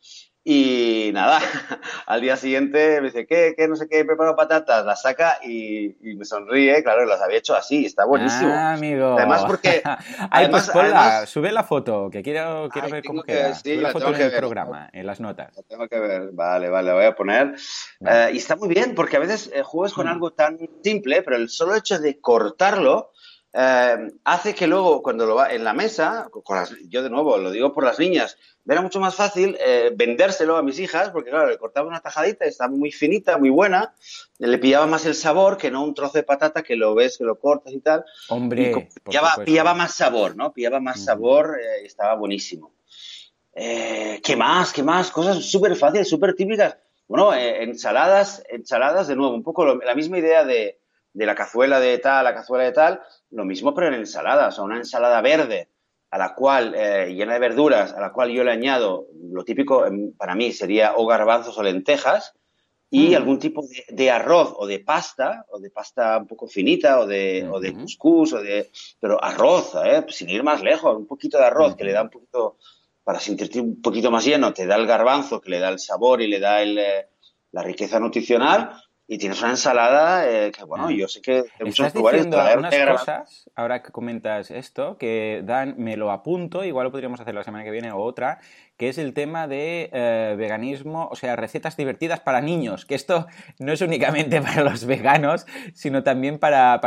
[0.42, 1.38] Y nada,
[2.06, 3.54] al día siguiente me dice, ¿qué?
[3.56, 3.68] ¿Qué?
[3.68, 7.84] No sé qué, preparo patatas, las saca y, me sonríe, claro, las había hecho así,
[7.84, 8.50] está buenísimo.
[8.50, 9.16] Ah, amigo.
[9.18, 9.82] Además porque...
[10.30, 13.54] Ay, pues ponla, sube la foto, que quiero, quiero ver cómo queda.
[13.54, 15.54] sube la, foto en el programa, en las notas.
[15.54, 17.54] La tengo que ver, vale, vale, la voy a poner.
[18.00, 20.10] Eh, y está muy bien, porque a veces eh, juegas con mm.
[20.10, 23.12] algo tan simple, pero el solo hecho de cortarlo
[23.52, 26.30] eh, hace que luego, cuando lo va en la mesa,
[26.88, 30.62] yo de nuevo lo digo por las niñas, era mucho más fácil eh, vendérselo a
[30.62, 33.92] mis hijas, porque claro, le cortaba una tajadita, estaba muy finita, muy buena,
[34.38, 37.24] le pillaba más el sabor que no un trozo de patata que lo ves, que
[37.24, 38.04] lo cortas y tal.
[38.28, 38.88] Hombre,
[39.44, 40.52] pillaba, más sabor, ¿no?
[40.52, 42.72] Pillaba más sabor y estaba buenísimo.
[43.52, 44.72] ¿Qué más?
[44.72, 45.10] ¿Qué más?
[45.10, 46.76] Cosas súper fáciles, súper típicas.
[47.08, 50.78] Bueno, ensaladas, ensaladas, de nuevo, un poco la misma idea de,
[51.12, 54.52] de la cazuela de tal, la cazuela de tal, lo mismo pero en ensalada, o
[54.52, 55.68] sea, una ensalada verde
[56.10, 59.86] a la cual, eh, llena de verduras, a la cual yo le añado, lo típico
[59.86, 62.34] em, para mí sería o garbanzos o lentejas,
[62.92, 63.14] y mm.
[63.14, 67.48] algún tipo de, arroz o de pasta, o de pasta un poco finita, o de,
[67.48, 70.04] o de cuscús, o de, pero arroz, ¿eh?
[70.08, 72.56] sin ir más lejos, un poquito de arroz que le da un poquito,
[73.04, 76.20] para sentirte un poquito más lleno, te da el garbanzo que le da el sabor
[76.20, 77.08] y le da el, eh,
[77.52, 78.72] la riqueza nutricional,
[79.12, 82.26] y tienes una ensalada eh, que, bueno, yo sé que en muchos lugares...
[82.26, 87.34] unas cosas, ahora que comentas esto, que Dan, me lo apunto, igual lo podríamos hacer
[87.34, 88.38] la semana que viene o otra,
[88.80, 93.26] que es el tema de eh, veganismo, o sea, recetas divertidas para niños, que esto
[93.58, 96.80] no es únicamente para los veganos, sino también para,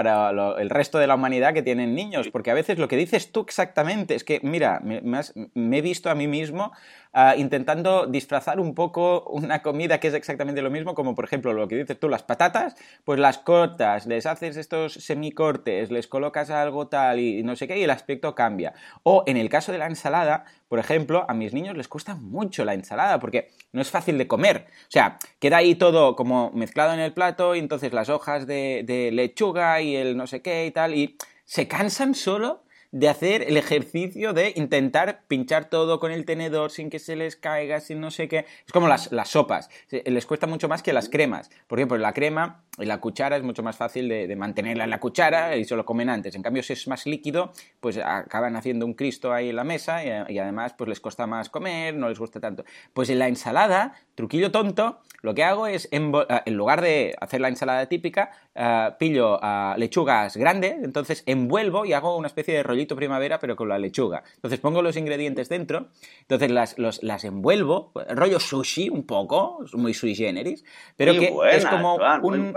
[0.58, 3.42] el resto de la humanidad que tienen niños, porque a veces lo que dices tú
[3.42, 6.72] exactamente es que, mira, me, he visto a mí mismo
[7.14, 11.54] ah, intentando disfrazar un poco una comida que es exactamente lo mismo, como por ejemplo
[11.54, 16.50] lo que dices tú, las patatas, pues las cortas, les haces estos semicortes, les colocas
[16.50, 18.74] algo tal y no sé qué, y el aspecto cambia.
[19.04, 22.66] O en el caso de la ensalada, por ejemplo, a mis niños les cuesta mucho
[22.66, 24.68] la ensalada porque no es fácil de comer.
[24.88, 29.10] O sea, queda ahí todo como mezclado en el plato y entonces las hojas de,
[29.14, 33.58] lechuga y el no sé qué y tal, y se cansan solo de hacer el
[33.58, 38.12] ejercicio de intentar pinchar todo con el tenedor sin que se les caiga, sin no
[38.12, 38.46] sé qué.
[38.68, 39.70] Es como las, las sopas.
[39.90, 41.50] Les cuesta mucho más que las cremas.
[41.68, 45.00] Por ejemplo, la crema y la cuchara es mucho más fácil de, mantenerla en la
[45.00, 46.34] cuchara y se lo comen antes.
[46.36, 50.04] En cambio, si es más líquido, pues acaban haciendo un cristo ahí en la mesa
[50.04, 52.66] y, además pues les cuesta más comer, no les gusta tanto.
[52.94, 56.12] Pues en la ensalada, truquillo tonto, lo que hago es, en,
[56.48, 62.18] lugar de hacer la ensalada típica, eh, pillo uh, lechugas grandes, entonces envuelvo y hago
[62.18, 64.24] una especie de rollito primavera, pero con la lechuga.
[64.36, 65.90] Entonces pongo los ingredientes dentro,
[66.22, 70.66] entonces las, las envuelvo, rollo sushi un poco, muy sui generis,
[70.98, 72.54] pero que es como un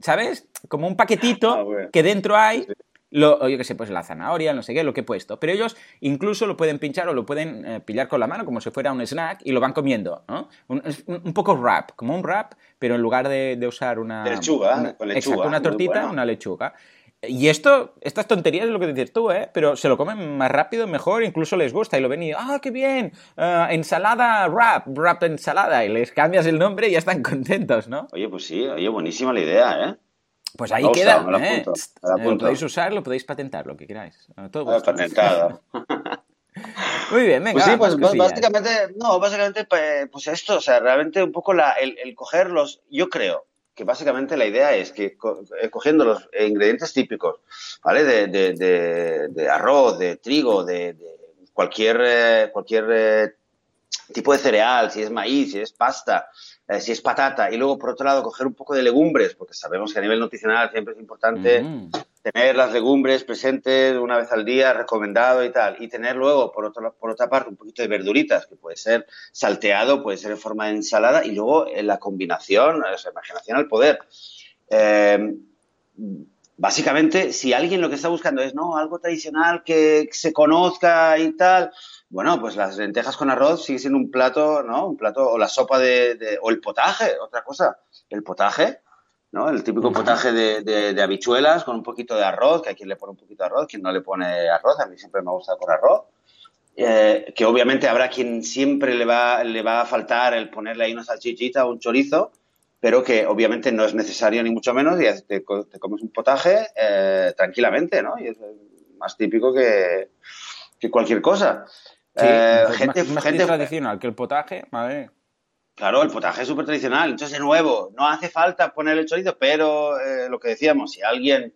[0.00, 0.48] ¿sabes?
[0.68, 2.66] Como un paquetito ah, que dentro hay,
[3.10, 5.38] lo, yo qué sé, pues la zanahoria, no sé qué, lo que he puesto.
[5.38, 8.60] Pero ellos incluso lo pueden pinchar o lo pueden eh, pillar con la mano como
[8.60, 10.48] si fuera un snack y lo van comiendo, ¿no?
[10.66, 14.24] Un, un, poco wrap, como un wrap, pero en lugar de, usar una...
[14.24, 15.34] lechuga, una, con lechuga.
[15.34, 16.74] Exacto, una tortita, una lechuga.
[17.28, 19.50] Y esto, estas tonterías es lo que dices tú, ¿eh?
[19.52, 22.58] Pero se lo comen más rápido, mejor, incluso les gusta y lo ven y, ah,
[22.62, 27.22] qué bien, uh, ensalada wrap, wrap ensalada, y les cambias el nombre y ya están
[27.22, 28.08] contentos, ¿no?
[28.12, 29.96] Oye, pues sí, oye, buenísima la idea, ¿eh?
[30.56, 31.64] Pues ahí queda, ¿eh?
[32.02, 34.28] Lo podéis usar, lo podéis patentar, lo que queráis.
[34.52, 35.62] Todo ah, patentado.
[37.10, 37.54] Muy bien, venga.
[37.76, 41.72] Pues sí, pues básicamente, no, básicamente, pues, pues esto, o sea, realmente un poco la,
[41.72, 45.16] el, el cogerlos, yo creo, que básicamente la idea es que
[45.60, 47.40] eh, cogiendo los ingredientes típicos,
[47.82, 48.04] ¿vale?
[48.04, 48.54] De,
[49.28, 50.96] de, arroz, de trigo, de,
[51.52, 53.34] cualquier, eh, cualquier eh,
[54.12, 56.28] tipo de cereal, si es maíz, si es pasta,
[56.78, 59.92] si es patata, y luego por otro lado coger un poco de legumbres, porque sabemos
[59.92, 61.90] que a nivel nutricional siempre es importante mm
[62.32, 66.64] tener las legumbres presentes una vez al día, recomendado y tal, y tener luego, por,
[66.64, 70.38] otro, por otra parte, un poquito de verduritas, que puede ser salteado, puede ser en
[70.38, 73.98] forma de ensalada, y luego en la combinación, esa imaginación al poder.
[74.70, 75.34] Eh,
[76.56, 81.36] básicamente, si alguien lo que está buscando es, no, algo tradicional que se conozca y
[81.36, 81.72] tal,
[82.08, 84.88] bueno, pues las lentejas con arroz sigue siendo un plato, ¿no?
[84.88, 87.80] Un plato, o la sopa de o el potaje, otra cosa.
[88.08, 88.80] El potaje,
[89.34, 89.50] ¿no?
[89.50, 93.10] El típico potaje de, habichuelas con un poquito de arroz, que a quien le pone
[93.10, 95.70] un poquito de arroz, quien no le pone arroz, a mí siempre me gusta con
[95.70, 96.02] arroz.
[96.76, 100.92] Eh, que obviamente habrá quien siempre le va, le va a faltar el ponerle ahí
[100.92, 102.32] una salchichita o un chorizo,
[102.80, 107.32] pero que obviamente no es necesario ni mucho menos y te, comes un potaje eh,
[107.36, 108.14] tranquilamente, ¿no?
[108.18, 108.36] Y es
[108.98, 110.10] más típico que,
[110.90, 111.64] cualquier cosa.
[112.16, 115.10] Sí, eh, gente, más, gente tradicional que el potaje, madre.
[115.74, 117.10] Claro, el potaje es súper tradicional.
[117.10, 121.02] Entonces, de nuevo, no hace falta poner el chorizo, pero eh, lo que decíamos, si
[121.02, 121.52] a alguien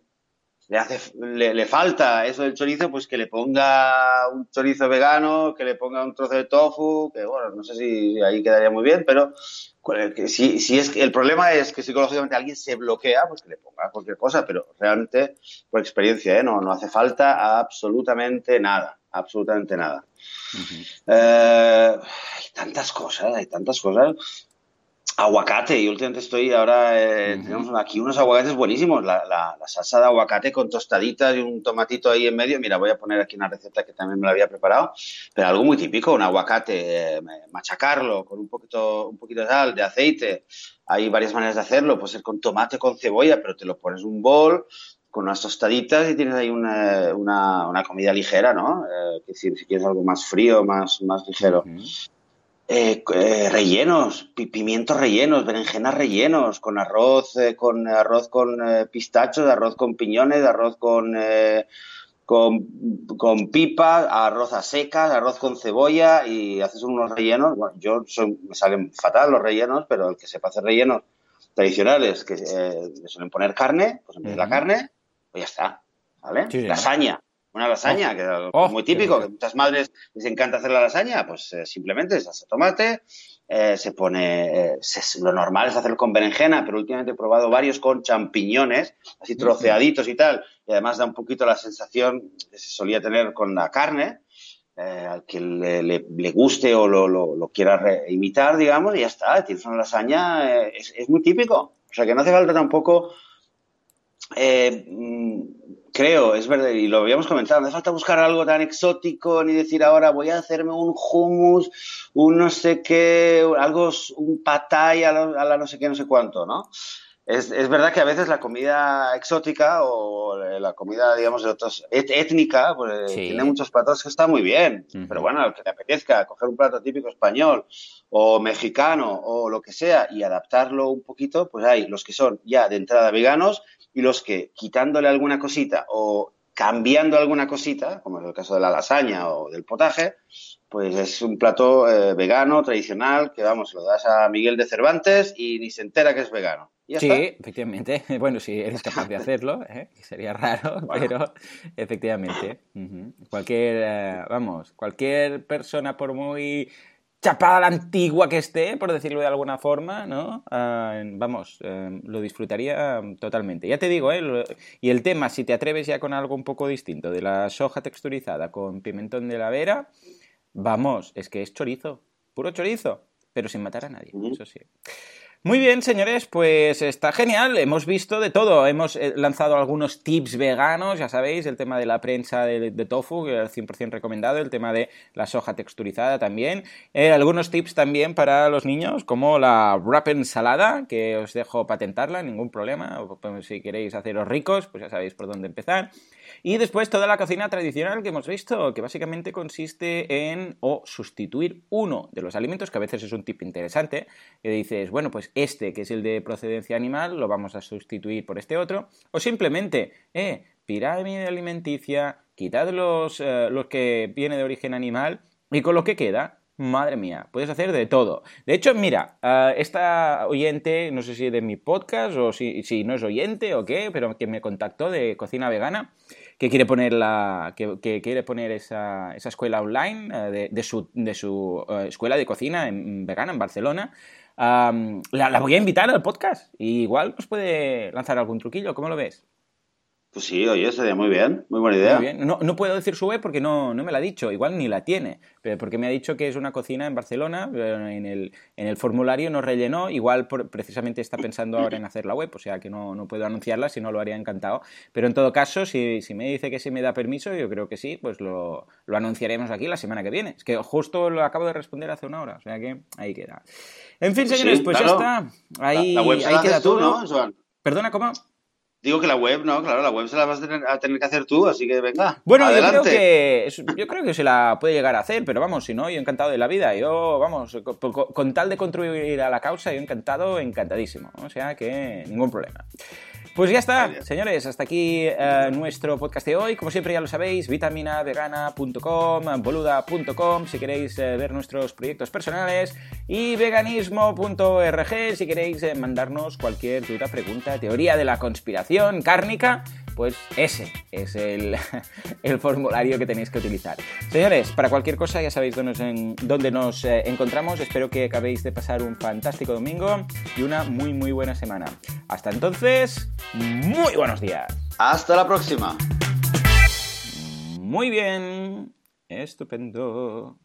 [0.69, 5.63] le, hace, le, falta eso del chorizo, pues que le ponga un chorizo vegano, que
[5.63, 9.03] le ponga un trozo de tofu, que bueno, no sé si ahí quedaría muy bien,
[9.05, 9.33] pero
[10.27, 13.57] si, si es que el problema es que psicológicamente alguien se bloquea, pues que le
[13.57, 15.37] ponga cualquier cosa, pero realmente,
[15.71, 16.43] por experiencia, ¿eh?
[16.43, 20.03] no, no hace falta absolutamente nada, absolutamente nada.
[21.07, 24.15] Eh, hay tantas cosas, hay tantas cosas.
[25.17, 30.05] Aguacate, y últimamente estoy ahora, eh, tenemos aquí unos aguacates buenísimos, la, la, salsa de
[30.05, 32.57] aguacate con tostaditas y un tomatito ahí en medio.
[32.57, 34.93] Mira, voy a poner aquí una receta que también me la había preparado,
[35.33, 39.75] pero algo muy típico, un aguacate, eh, machacarlo con un poquito, un poquito de sal,
[39.75, 40.45] de aceite.
[40.85, 44.03] Hay varias maneras de hacerlo, puede ser con tomate, con cebolla, pero te lo pones
[44.03, 44.67] un bol,
[45.11, 48.85] con unas tostaditas y tienes ahí una, una, comida ligera, ¿no?
[48.85, 51.63] Eh, si, quieres algo más frío, más, más ligero.
[52.67, 58.59] Eh, eh, rellenos, pimientos rellenos, berenjenas rellenos, con arroz, con arroz con
[58.91, 61.17] pistachos, arroz con piñones, arroz con,
[62.25, 62.67] con,
[63.17, 67.57] con pipas, arroz a secas, arroz con cebolla y haces unos rellenos.
[67.57, 68.03] Bueno, yo
[68.47, 71.01] me salen fatal los rellenos, pero el que sepa hacer rellenos
[71.55, 74.91] tradicionales que le suelen poner carne, pues en vez de la carne,
[75.39, 75.81] pues ya está,
[76.21, 76.67] ¿vale?
[76.67, 77.19] lasaña,
[77.53, 81.25] una lasaña, que es oh, muy típico, que muchas madres les encanta hacer la lasaña,
[81.25, 83.01] pues eh, simplemente se hace tomate,
[83.47, 84.79] eh, se pone, eh,
[85.21, 90.07] lo normal es hacerlo con berenjena, pero últimamente he probado varios con champiñones, así troceaditos
[90.07, 93.69] y tal, y además da un poquito la sensación que se solía tener con la
[93.71, 94.19] carne,
[94.77, 100.67] al que le, guste o lo, quiera imitar, digamos, y ya está, tienes una lasaña,
[100.67, 101.73] es, es muy típico.
[101.89, 103.11] O sea que no hace falta tampoco
[104.35, 105.41] eh, mm,
[105.93, 109.53] creo, es verdad, y lo habíamos comentado, no hace falta buscar algo tan exótico ni
[109.53, 111.69] decir ahora voy a hacerme un hummus,
[112.13, 116.45] un no sé qué, algo, un patay a, la no sé qué, no sé cuánto,
[116.45, 116.69] ¿no?
[117.25, 121.85] Es, es, verdad que a veces la comida exótica o la comida, digamos, de otros,
[121.91, 124.87] étnica, pues tiene muchos platos que está muy bien.
[125.07, 127.65] Pero bueno, al que te apetezca coger un plato típico español
[128.09, 132.41] o mexicano o lo que sea y adaptarlo un poquito, pues hay los que son
[132.45, 133.61] ya de entrada veganos
[133.93, 138.59] y los que quitándole alguna cosita o cambiando alguna cosita, como es el caso de
[138.59, 140.15] la lasaña o del potaje,
[140.67, 145.33] pues es un plato eh, vegano, tradicional, que vamos, lo das a Miguel de Cervantes
[145.37, 146.69] y ni se entera que es vegano.
[146.85, 148.03] sí, efectivamente.
[148.19, 149.87] Bueno, si eres capaz de hacerlo, ¿eh?
[150.01, 151.33] sería raro, pero
[151.77, 152.59] efectivamente.
[153.29, 156.69] Cualquier, eh, vamos, cualquier persona, por muy
[157.21, 160.43] chapada la antigua que esté, por decirlo de alguna forma, ¿no?
[160.49, 163.67] Ah, vamos, eh, lo disfrutaría totalmente.
[163.67, 164.43] Ya te digo, ¿eh?
[164.81, 167.81] Y el tema, si te atreves ya con algo un poco distinto, de la soja
[167.81, 169.89] texturizada con pimentón de la vera,
[170.53, 172.01] vamos, es que es chorizo,
[172.33, 173.03] puro chorizo,
[173.33, 174.59] pero sin matar a nadie, eso sí.
[175.41, 177.57] Muy bien, señores, pues está genial.
[177.57, 178.67] Hemos visto de todo.
[178.67, 183.23] Hemos eh, lanzado algunos tips veganos, ya sabéis, el tema de la prensa de, tofu,
[183.23, 186.65] que es 100% recomendado, el tema de la soja texturizada también.
[186.93, 192.21] Eh, algunos tips también para los niños, como la wrap ensalada, que os dejo patentarla,
[192.21, 193.07] ningún problema.
[193.21, 195.91] Pues, si queréis haceros ricos, pues ya sabéis por dónde empezar.
[196.43, 201.63] Y después toda la cocina tradicional que hemos visto, que básicamente consiste en o sustituir
[201.69, 204.07] uno de los alimentos, que a veces es un tip interesante,
[204.41, 208.25] que dices, bueno, pues este, que es el de procedencia animal, lo vamos a sustituir
[208.25, 214.43] por este otro, o simplemente, eh, pirámide alimenticia, quitad los, eh, los que viene de
[214.43, 218.21] origen animal y con lo que queda Madre mía, puedes hacer de todo.
[218.45, 219.17] De hecho, mira,
[219.55, 223.63] esta oyente, no sé si de mi podcast o si, si, no es oyente o
[223.63, 225.93] qué, pero que me contactó de cocina vegana,
[226.39, 231.13] que quiere poner, la, que, quiere poner esa, esa escuela online eh, de, su, de
[231.13, 233.91] su eh, escuela de cocina en, vegana en Barcelona.
[234.37, 238.95] la, voy a invitar al podcast y igual nos puede lanzar algún truquillo, ¿cómo lo
[238.95, 239.27] ves?
[240.11, 242.13] Pues sí, oye, sería muy bien, muy buena idea.
[242.13, 244.67] No, no, puedo decir su web porque no, no, me la ha dicho, igual ni
[244.67, 248.33] la tiene, pero porque me ha dicho que es una cocina en Barcelona, en el,
[248.55, 252.39] en el formulario no rellenó, igual precisamente está pensando ahora en hacer la web, o
[252.39, 254.61] sea que no, no puedo anunciarla, si no lo haría encantado.
[254.93, 257.69] Pero en todo caso, si, si me dice que sí me da permiso, yo creo
[257.69, 260.33] que sí, pues lo, lo, anunciaremos aquí la semana que viene.
[260.35, 263.43] Es que justo lo acabo de responder hace una hora, o sea que ahí queda.
[263.99, 265.29] En fin, señores, pues ya está.
[265.59, 267.05] Ahí, ahí queda todo.
[267.05, 267.33] ¿no?
[267.61, 268.11] Perdona, ¿cómo?
[268.81, 271.25] Digo que la web, no, claro, la web se la vas a tener, que hacer
[271.25, 272.21] tú, así que venga.
[272.23, 272.75] Bueno, adelante.
[272.75, 275.73] yo creo que yo creo que se la puede llegar a hacer, pero vamos, si
[275.73, 276.73] no, yo encantado de la vida.
[276.75, 277.57] Yo, vamos,
[278.13, 281.11] con tal de contribuir a la causa, yo encantado, encantadísimo.
[281.21, 282.63] O sea que ningún problema.
[283.39, 286.57] Pues ya está, señores, hasta aquí eh, nuestro podcast de hoy.
[286.57, 292.75] Como siempre ya lo sabéis, vitaminavegana.com, boluda.com si queréis eh, ver nuestros proyectos personales
[293.07, 299.63] y veganismo.org si queréis eh, mandarnos cualquier duda, pregunta, teoría de la conspiración cárnica
[299.99, 301.13] pues ese es
[302.23, 303.75] el, formulario que tenéis que utilizar.
[304.09, 307.59] Señores, para cualquier cosa ya sabéis dónde nos, dónde nos eh, encontramos.
[307.59, 310.07] Espero que acabéis de pasar un fantástico domingo
[310.37, 311.65] y una muy muy buena semana.
[312.07, 314.57] Hasta entonces, muy buenos días.
[314.77, 315.77] Hasta la próxima.
[317.59, 318.73] Muy bien.
[319.09, 320.37] Estupendo.